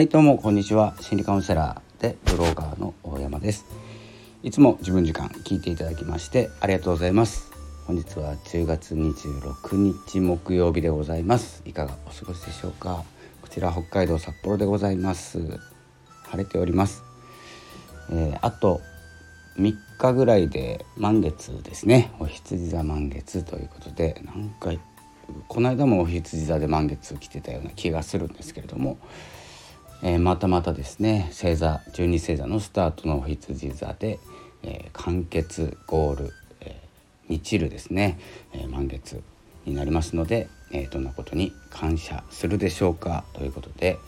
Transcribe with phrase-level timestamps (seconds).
[0.00, 0.96] はいどうもこんにちは。
[1.02, 3.66] 心理カウンセラーでブロガーの大山です。
[4.42, 7.52] いつも自分時間聞いていただきましてありがとうございます。
[7.86, 11.62] 本日は10月26日木曜日でございます。
[11.66, 13.04] いかがお過ごしでしょうか？
[13.42, 15.38] こちら北海道札幌でございます。
[16.30, 17.02] 晴れております、
[18.10, 18.80] えー、あと
[19.58, 22.10] 3日ぐらいで満月ですね。
[22.18, 24.70] お羊座満月ということでなんか
[25.46, 28.96] この間もお羊座で満月来てたような気がするんですけれども、
[30.02, 34.18] えー、またまたですね星座12星座のスタートの羊座で、
[34.62, 38.18] えー、完結ゴール、えー、満ちるですね、
[38.52, 39.22] え満月
[39.66, 43.98] になりますので、えどんなことに感謝するでしょうかということで、え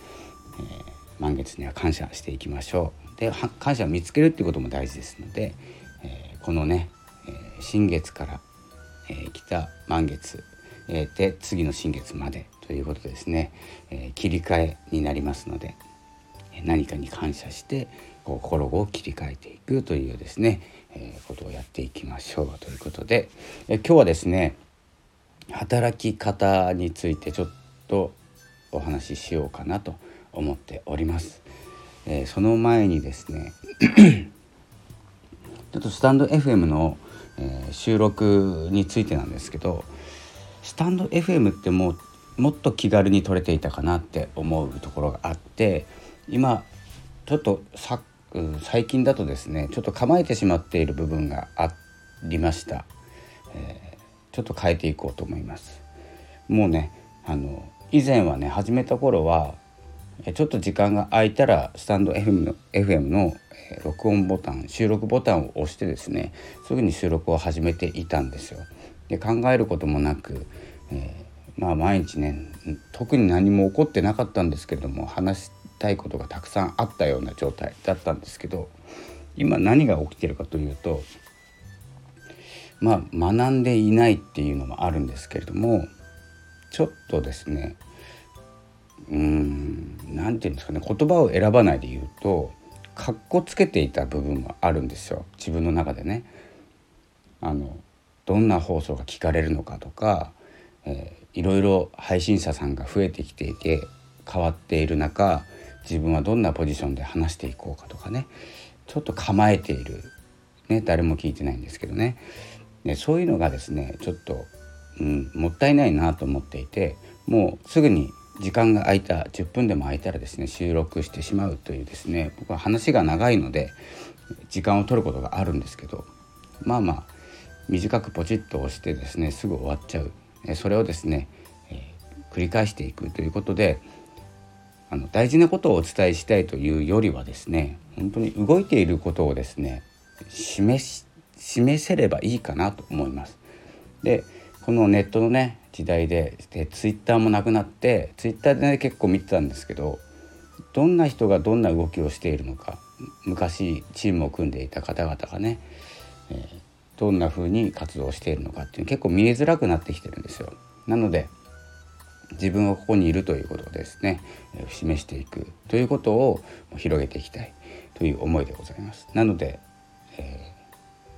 [1.21, 3.21] 満月には感謝していきましょう。
[3.21, 5.55] で感謝を見つけるっていうことも大事ですので、
[6.03, 6.89] えこのね、
[7.29, 8.41] え新月から、
[9.09, 10.43] え来た満月
[10.89, 13.53] え、で次の新月までということですね、
[13.91, 15.75] えー、切り替えになりますので
[16.64, 17.89] 何かに感謝して
[18.25, 20.61] こう心を切り替えていくというですね、
[20.95, 23.28] えー、ことをやっていきましょうということで、
[23.69, 24.55] え今日はですね
[25.50, 27.50] 働き方についてちょっ
[27.89, 28.12] と
[28.70, 29.97] お話ししようかなと
[30.33, 31.42] 思っております。
[32.06, 33.53] えその前にですね
[35.72, 36.97] ちょっとスタンド FM の、
[37.39, 39.84] え収録についてなんですけど
[40.62, 41.98] スタンド FM ってもう
[42.36, 45.86] もっと気軽に撮れていたかなって思うところがあって
[46.28, 46.64] 今
[47.27, 48.00] ちょっとさ
[48.62, 51.72] 最近だとですねちょっと構えてしまっている部分があ
[52.25, 52.84] りました、
[53.55, 55.80] えー、ちょっと変えていこうと思います
[56.48, 56.91] もうね
[57.27, 59.55] あの以前はね始めた頃は
[60.34, 63.34] ちょっと時間が空いたらスタンド FM の FM の
[63.84, 66.33] 録音ボタン収録ボタンを押してですね
[66.66, 68.60] すぐに収録を始めていたんですよ。
[69.08, 70.47] で考えることもなく、
[70.91, 71.25] えー、
[71.56, 72.50] まあ毎日ね
[72.92, 78.69] 特に何も起こってなかったんですけれども話したいことがたくさんあったような状態だったんですけど
[79.37, 81.03] 今何が起きてるかというと
[82.81, 85.87] まあ学んでいないっていうのもあるんですけれども
[86.71, 87.77] ちょっとですね
[89.10, 92.53] うん何て言うんですかね言葉を選ばないで言うと
[92.94, 96.25] かっこつけていた部分もあるんですよ自分の中でね。
[97.41, 97.77] あの
[98.25, 100.32] どんな放送が聞かれるのかとか、
[100.84, 103.87] え、いろいろ配信者さんが増えてきていて
[104.31, 105.43] 変わっている中
[105.82, 108.26] 自分はどんなポジションで話していこうかとかね
[108.87, 110.04] ちょっと構えている、
[110.69, 112.16] ね、誰も聞いてないんですけどね。
[112.84, 114.44] ねそういうのがですねちょっと、
[115.00, 118.10] うん、もったいないなと思っていてもうすぐに
[118.41, 123.71] 時間が空いた10分でも空いたらですね収録してしまうというですね僕は話が長いので
[124.50, 126.04] 時間を取ることがあるんですけど
[126.62, 127.04] まあまあ
[127.69, 130.12] 短くポチッと押してですねすぐ終わっちゃう。
[130.54, 131.28] それをですね、
[131.70, 133.80] えー、繰り返していくということで
[134.91, 139.82] あの大事なことをお伝えしたいというよりはですね本当に動いていることをですね
[140.28, 141.04] 示し
[141.36, 143.36] 示せればいいかなと思います。
[144.04, 144.22] で
[144.64, 149.98] このネットのね時代ででツイッターもなくなってツイッターでね結構見てたんですけど
[150.72, 152.78] どんな人がどんな動きをしているのか
[153.24, 155.59] 昔チームを組んでいた方々がね、
[156.30, 156.60] えー、
[157.03, 160.53] どんな風に活動しているのかっていう結構見えづらくなってきてるんですよ。
[160.87, 161.29] なので
[162.31, 164.21] 自分はここにいるということをですね
[164.69, 166.41] 示していくということを
[166.77, 167.53] 広げていきたい
[167.95, 169.09] という思いでございます。
[169.15, 169.59] なので、
[170.17, 170.55] え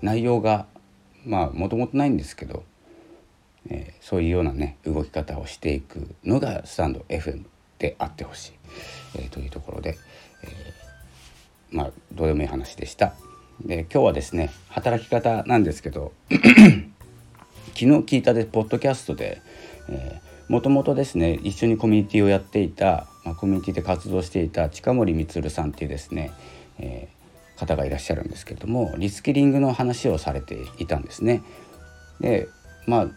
[0.01, 0.65] ー、内容が
[1.27, 2.65] まあもともとないんですけど、
[3.69, 7.45] えー、そういうようなね動き方をしていくのがスタンド FM
[7.79, 8.53] であってほしい、
[9.17, 9.99] えー、というところで、
[10.45, 10.49] え
[11.71, 13.13] まあどうでもいい話でした。
[13.61, 16.41] で今日はですね働き方なんですけど 昨
[17.75, 19.41] 日聞いたでポッドキャストで
[20.49, 26.33] もともとですね一緒にコミュニティをやっていた、まあ、コミュニティで活動していた近森光さんっていうですね、
[26.79, 31.43] えー、方がいらっしゃるんですけれどもリスキリングの話をされていたんですね。
[32.21, 32.49] で
[32.87, 33.09] まあ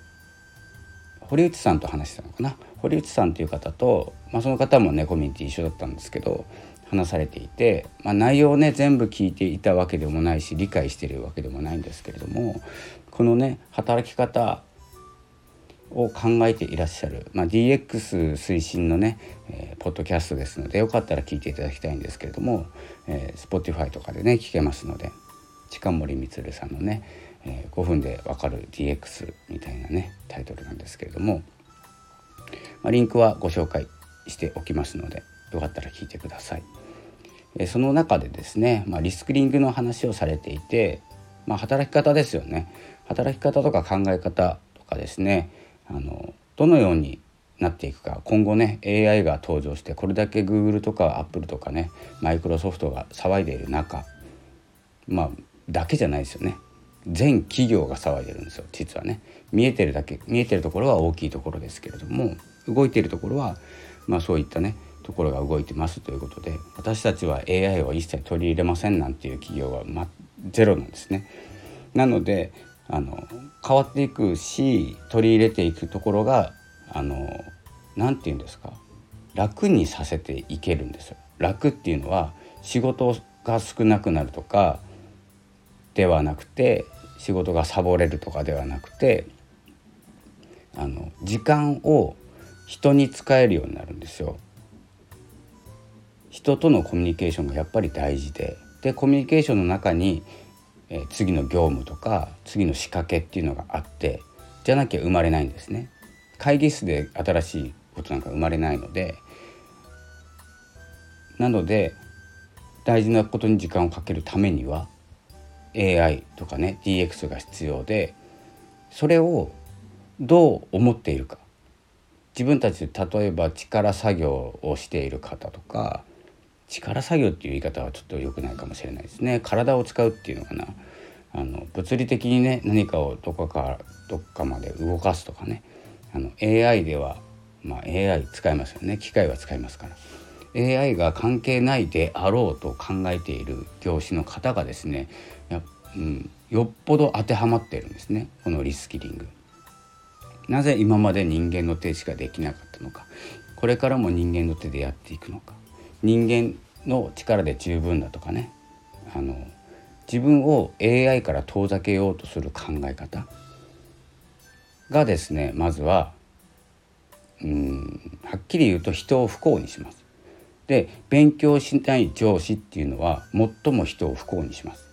[1.22, 6.45] 堀内さんと話したのかな堀内さんという方と、まあ、その方もねコミュニティ一緒だったんですけど
[6.89, 12.62] 話されていて、まあ、内容をね全部聞いていたわけでもないし理解してるわけでもないんですけれども
[13.12, 14.63] このね働き方
[15.92, 19.18] を考えていらっしゃる、まあ、DX 推進のね、
[19.50, 22.66] えー、ポッドキャストですのでよかったら聞いていただきたいんですけれども、
[23.07, 25.12] えー、Spotify とかでね聞けますので
[25.69, 27.04] 近森光さんのね、
[27.45, 31.42] え、5分でわかる DX みたいなねタイトルなんですけれども、
[32.84, 33.88] まあ、リンクはご紹介
[34.28, 36.76] しておきますのでよかったら聞いてください。
[37.65, 41.01] その中でですね、まあ、リスクリングの話をされていて、
[41.48, 42.71] まあ、働き方ですよね。
[43.07, 45.50] 働き方とか考え方とかですね
[45.88, 47.21] あのどのように
[47.59, 48.21] なっていくか。
[48.25, 51.89] 今後ね AI が登場してこれだけ Google とか Apple とかね
[52.21, 54.06] マイクロソフトが騒いでいる中
[55.07, 55.30] まあ
[55.69, 56.57] だけじゃないですよね。
[57.10, 59.21] 全企業が騒いでるんですよ実はね。
[59.51, 62.36] 見えてるだけ見えてるところは大きいところですけれども
[62.68, 63.57] 動いているところは
[64.07, 64.75] まあそういったね
[65.07, 70.09] ところが動いてますということで私たちは AI を一切取り入れませんなんていう企業は、ま、
[70.51, 71.31] ゼロなんですね。
[71.94, 72.51] なので
[72.89, 73.25] あの
[73.65, 76.51] 変わっていくし取り入れていくところが
[76.92, 77.42] あの
[77.95, 78.74] 何て言うんですか
[79.33, 81.18] 楽にさせていけるんですよ。
[81.38, 83.15] 楽っていうのは仕事
[83.45, 84.80] が少なくなるとか
[85.94, 86.83] ではなくて
[87.18, 89.25] 仕事がサボれるとかではなくて
[90.75, 92.18] あの時間を
[92.65, 94.38] 人に使えるようになるんですよ。
[96.38, 100.22] 人とのコミュニケーションがやっぱり大事ででコミュニケーションの中に、
[100.88, 104.22] えー、次の業務とか次の仕掛けっていうのがあって
[104.63, 105.89] じゃなきゃ生まれないんですね。
[106.38, 109.16] 会議室で新しいことなんか生まれないので
[111.39, 111.95] なので
[112.86, 114.88] 大事なことに時間をかけるためには
[115.75, 118.13] AI とかね DX が必要で
[118.92, 119.50] それを
[120.19, 121.39] どう思っているか
[122.38, 126.04] 自分たちで例えば力作業をしている方とか
[126.68, 129.40] 力作業っていう言い方はちょっと良くないかもしれないですね。
[129.42, 130.68] 体を使うっていうのかな。
[131.34, 133.80] あの物理的にね何かをどこか
[134.10, 135.64] どっかまで動かすとかね。
[136.14, 137.18] あの AI では、
[137.64, 138.98] まあ、AI 使いますよね。
[138.98, 139.96] 機械は使いますから。
[140.56, 145.08] AI が関係ないであろうと考えている業種の方がですね
[145.50, 145.62] や、
[145.96, 148.30] うん、よっぽど当てはまってるんですね。
[148.44, 149.28] このリスキリング。
[150.50, 153.06] なぜ今まで人間の手しかできなかったのか。
[153.58, 155.54] これからも人間の手でやっていくのか。
[156.04, 158.52] 人間の力で十分だとかね
[159.16, 159.36] あの
[160.12, 163.28] 自分を AI から遠ざけようとする考え方
[164.90, 166.14] がですねまずは
[167.42, 170.04] うんはっきり言うと人を不幸にします。
[170.68, 174.86] で勉強しない上司っていうのは最も人を不幸にします。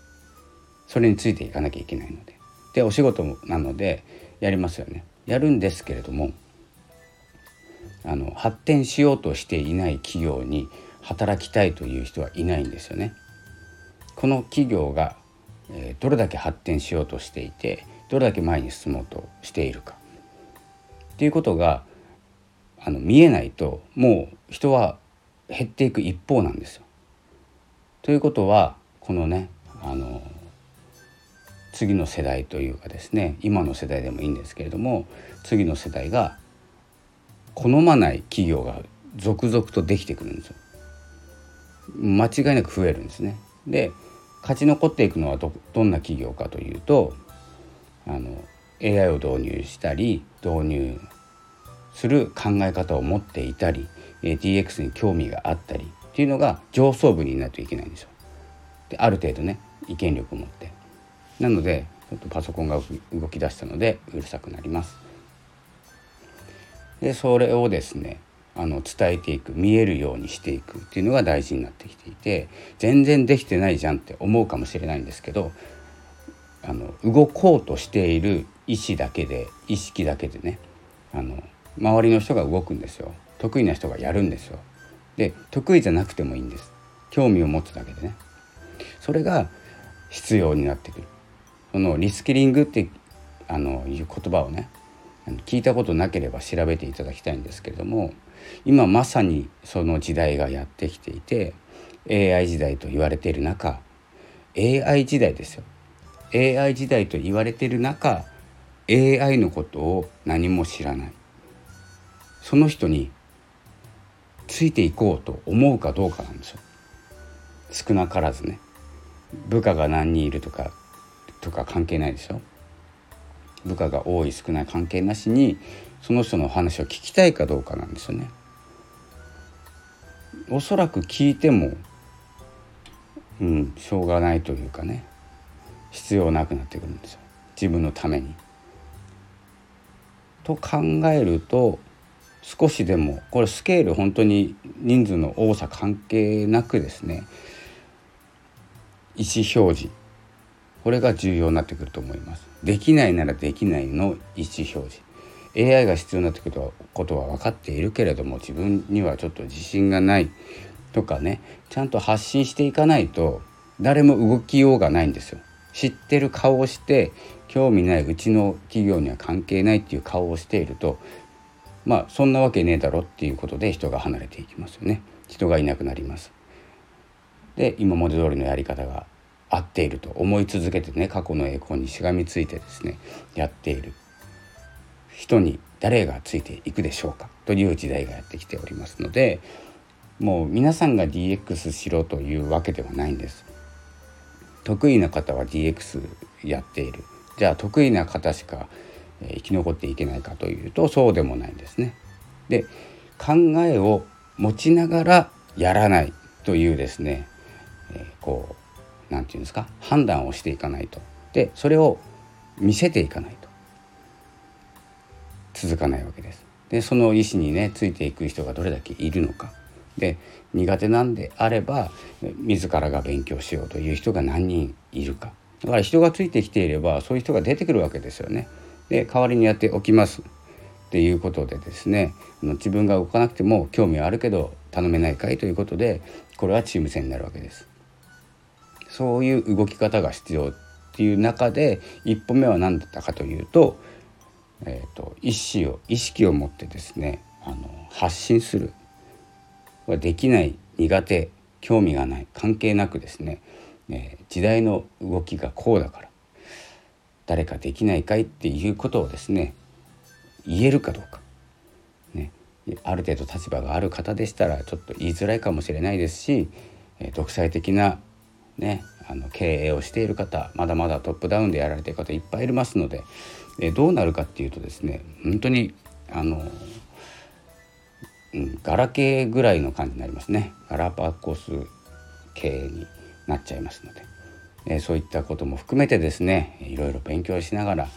[0.87, 2.35] それについていかなきゃいけないので。
[2.75, 4.03] でお仕事なので
[4.41, 5.05] やりますよね。
[5.27, 6.33] やるんですけれども
[8.05, 10.69] あの発展しようとしていない企業に
[11.05, 13.15] 働きたいという人はいないんですよね。
[14.17, 15.17] この企業が、
[16.01, 19.97] どれだけ発展しようとしていてどれだけ前に進もうとしているか
[21.15, 21.85] っていうことが
[22.79, 24.99] あの見えないともう人は
[25.49, 26.83] 減っていく一方なんですよ。
[28.03, 29.49] ということはこのね
[29.83, 30.23] あの
[31.73, 35.07] 次の世代というかですね今の世代でもいいんですけれども
[35.45, 36.37] 次の世代が
[37.55, 38.81] 好まない企業が
[39.17, 40.57] 続々とできてくるんですよ。
[41.95, 43.37] 間違いなく増えるんですね。
[43.67, 43.93] で
[44.43, 47.15] 勝ち残っていくのはどどんな企業かというと
[48.07, 48.45] あの
[48.83, 51.01] AI を導入したり導入
[51.95, 53.87] する考え方を持っていたり
[54.23, 58.09] DX に興味があったりっていうのが上層部にないといけないんですよ。
[58.91, 59.59] である程度ね
[59.89, 60.71] 意見力を持って。
[61.41, 62.81] なのでちょっとパソコンが
[63.13, 64.97] 動き出したのでうるさくなります。
[67.01, 68.19] でそれをですね
[68.57, 72.49] あの伝えていく見えるようにしていくっていうのが大事になってきていて
[72.79, 75.51] 全然できてないじゃんって思うかもしれないんですけど
[76.63, 80.59] あの動こうとしている意思だけで意識だけでね
[81.13, 81.43] あの
[81.79, 83.13] 周りの人が動くんですよ。
[83.39, 84.59] 得意な人がやるんですよ。
[85.17, 86.71] で得意じゃなくてもいいんです。
[87.11, 88.15] 興味を持つだけでね。
[89.01, 89.49] それが
[90.11, 91.05] 必要になってくる。
[91.73, 92.89] そのリスキリングって
[93.49, 94.69] あのいう言葉をね
[95.47, 98.13] 聞いたことなければ調べていただきたいんですけれども
[98.65, 101.55] 今まさにその時代がやってきていて
[102.09, 103.81] AI 時代と言われている中
[104.57, 105.65] AI 時代ですよ。
[106.33, 108.25] AI 時代と言われている中
[108.89, 111.13] AI のことを何も知らない。
[112.43, 113.11] その人に
[114.47, 116.61] ついていこうと思うかどうかなんですよ。
[117.71, 118.59] 少なからずね。
[119.49, 120.71] 部下が何人いるとか
[121.41, 122.41] とか関係ないでしょ
[123.65, 125.59] 部下が多い少ない関係なしに
[126.07, 128.29] その人の話を聞きたいかどうかなんですよね。
[130.51, 131.73] おそらく聞いても
[133.41, 135.03] うんしょうがないというかね。
[135.93, 137.21] 必要なくなってくるんですよ。
[137.57, 138.35] 自分のために。
[140.43, 140.77] と考
[141.11, 141.79] えると
[142.43, 147.23] 少しでもこれスケール本当に人数の多さ関係なくですね。
[149.17, 149.89] 意思表示。
[150.83, 152.47] これが重要になってくると思います。
[152.63, 154.05] できないならできないの
[154.37, 155.04] 意思表示。
[155.57, 156.61] AI が必要になってくる
[156.93, 160.31] ことは分かっているけれども自分にはちょっと自信がない
[160.93, 163.41] とかねちゃんと発信していかないと
[163.81, 165.41] 誰も動きようがないんですよ。
[165.73, 167.11] 知ってる顔をして
[167.49, 170.99] 興味ないうちの企業には関係ないっていう顔をしていると
[171.85, 175.03] まあそんなわけねえだろっていうことで人が離れていきますよね。
[175.29, 176.33] 人がいなくなります。
[177.57, 179.07] で今まで通りのやり方が
[179.51, 182.99] 合っていると思い続けてね過去の栄光にしがみついてですね
[183.35, 183.93] やっている。
[185.17, 189.41] 人に誰がついていくでしょうかという時代がやってきておりますので
[190.19, 193.45] もう皆さんが DX しろというわけではないんです。
[194.65, 196.01] 得意な方は DX
[196.45, 197.05] やっている。
[197.37, 198.69] じゃあ得意な方しか
[199.21, 201.95] 生き残っていけないかというとそうでもないんですね。
[202.49, 202.65] で
[203.19, 204.05] 考えを
[204.39, 206.13] 持ちながらやらない
[206.45, 207.27] というですね、
[207.95, 208.57] え、こ
[209.11, 209.67] う何て言うんですか？
[209.81, 211.01] 判断をしていかないと。
[211.33, 211.99] でそれを
[212.59, 213.44] 見せていかないと。
[215.55, 216.45] 続かないわけです。
[216.69, 219.53] でその意思にねついていく人がどれだけいるのか
[219.97, 220.17] で
[220.53, 225.33] 苦手なんであれば自らが勉強しようという人が何人いるか
[225.63, 228.49] だから人がついてきていればそういう人が出てくるわけですよね。
[228.89, 230.25] で代わりにやっておきますっ
[230.91, 236.03] ていうことでですね自分が動かなくても興味はあるけど頼めないかいということで
[236.37, 237.69] これはチーム戦になるわけです。
[238.89, 240.55] そういう動き方が必要っ
[240.93, 243.77] ていう中で一歩目は何だったかというと,、
[244.65, 248.73] えーと、意思を意識を持ってですねあの発信する
[249.87, 251.31] はできない苦手
[251.61, 253.41] 興味がない関係なくですね、
[253.89, 256.09] えー、時代の動きがこうだから
[257.27, 259.55] 誰かできないかいっていうことをですね
[260.47, 261.21] 言えるかどうか、
[262.15, 262.31] ね、
[262.83, 266.49] ある程度立場がある方でしたらちょっと言いづらいかもしれないですし、
[267.01, 267.99] え独裁的な、
[268.59, 273.03] ね、あの経営をしている方まだまだトップダウンでやられている方いっぱいいますので、
[273.61, 275.75] えどうなるかっていうとですね本当に
[276.13, 276.45] あの、
[278.35, 281.53] うん、ガラケーぐらいの感じになりますねガラパゴス
[282.35, 282.87] 経営に
[283.27, 284.15] なっちゃいますので。
[284.67, 287.89] えそういったことも含めてですねいろいろ勉強しながら、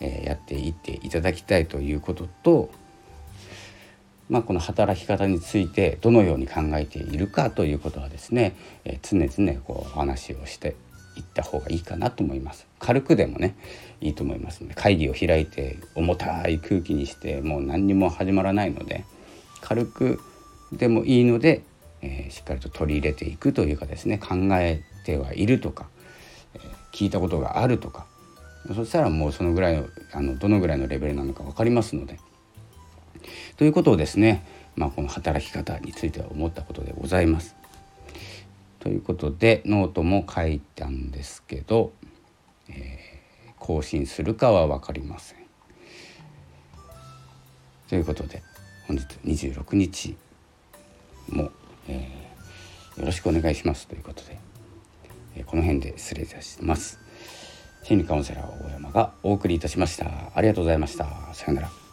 [0.00, 2.70] えやっていっていただきたいということと、
[4.28, 10.76] まあ、この働き方についてどのように考えているかということはですね、え常々こう話をして
[11.16, 13.56] いった方がいいかなと思います軽くでもね
[14.00, 19.04] いいと思いますので会議を開いて重たい空気にしてもう何にも始まらないので
[19.60, 20.20] 軽く
[20.72, 21.62] でもいいので、
[22.02, 25.86] えー、しっかりと取り入れていくというかですね考えてはいるとか
[26.54, 26.58] え
[26.92, 28.06] 聞いたことがあるとか
[28.74, 32.18] そしたらもうそのぐらいのあのどのぐらいのレベルなのか分かりますので。
[33.56, 34.44] ということをですね、
[34.76, 37.56] まあ、この働き方については思ったことでございます。
[38.80, 41.92] ということでノートも書いたんですけど、
[42.68, 45.38] えー、更新するかは分かりません。
[47.88, 48.42] ということで
[48.86, 50.16] 本日26日
[51.28, 51.50] も、
[51.88, 54.54] えー、よろしくお願いしますということで。
[55.36, 56.98] えこの辺で失礼いたします
[57.82, 61.83] 心理カウンセラー大山がお送りいたしましたありがとうございましたさようなら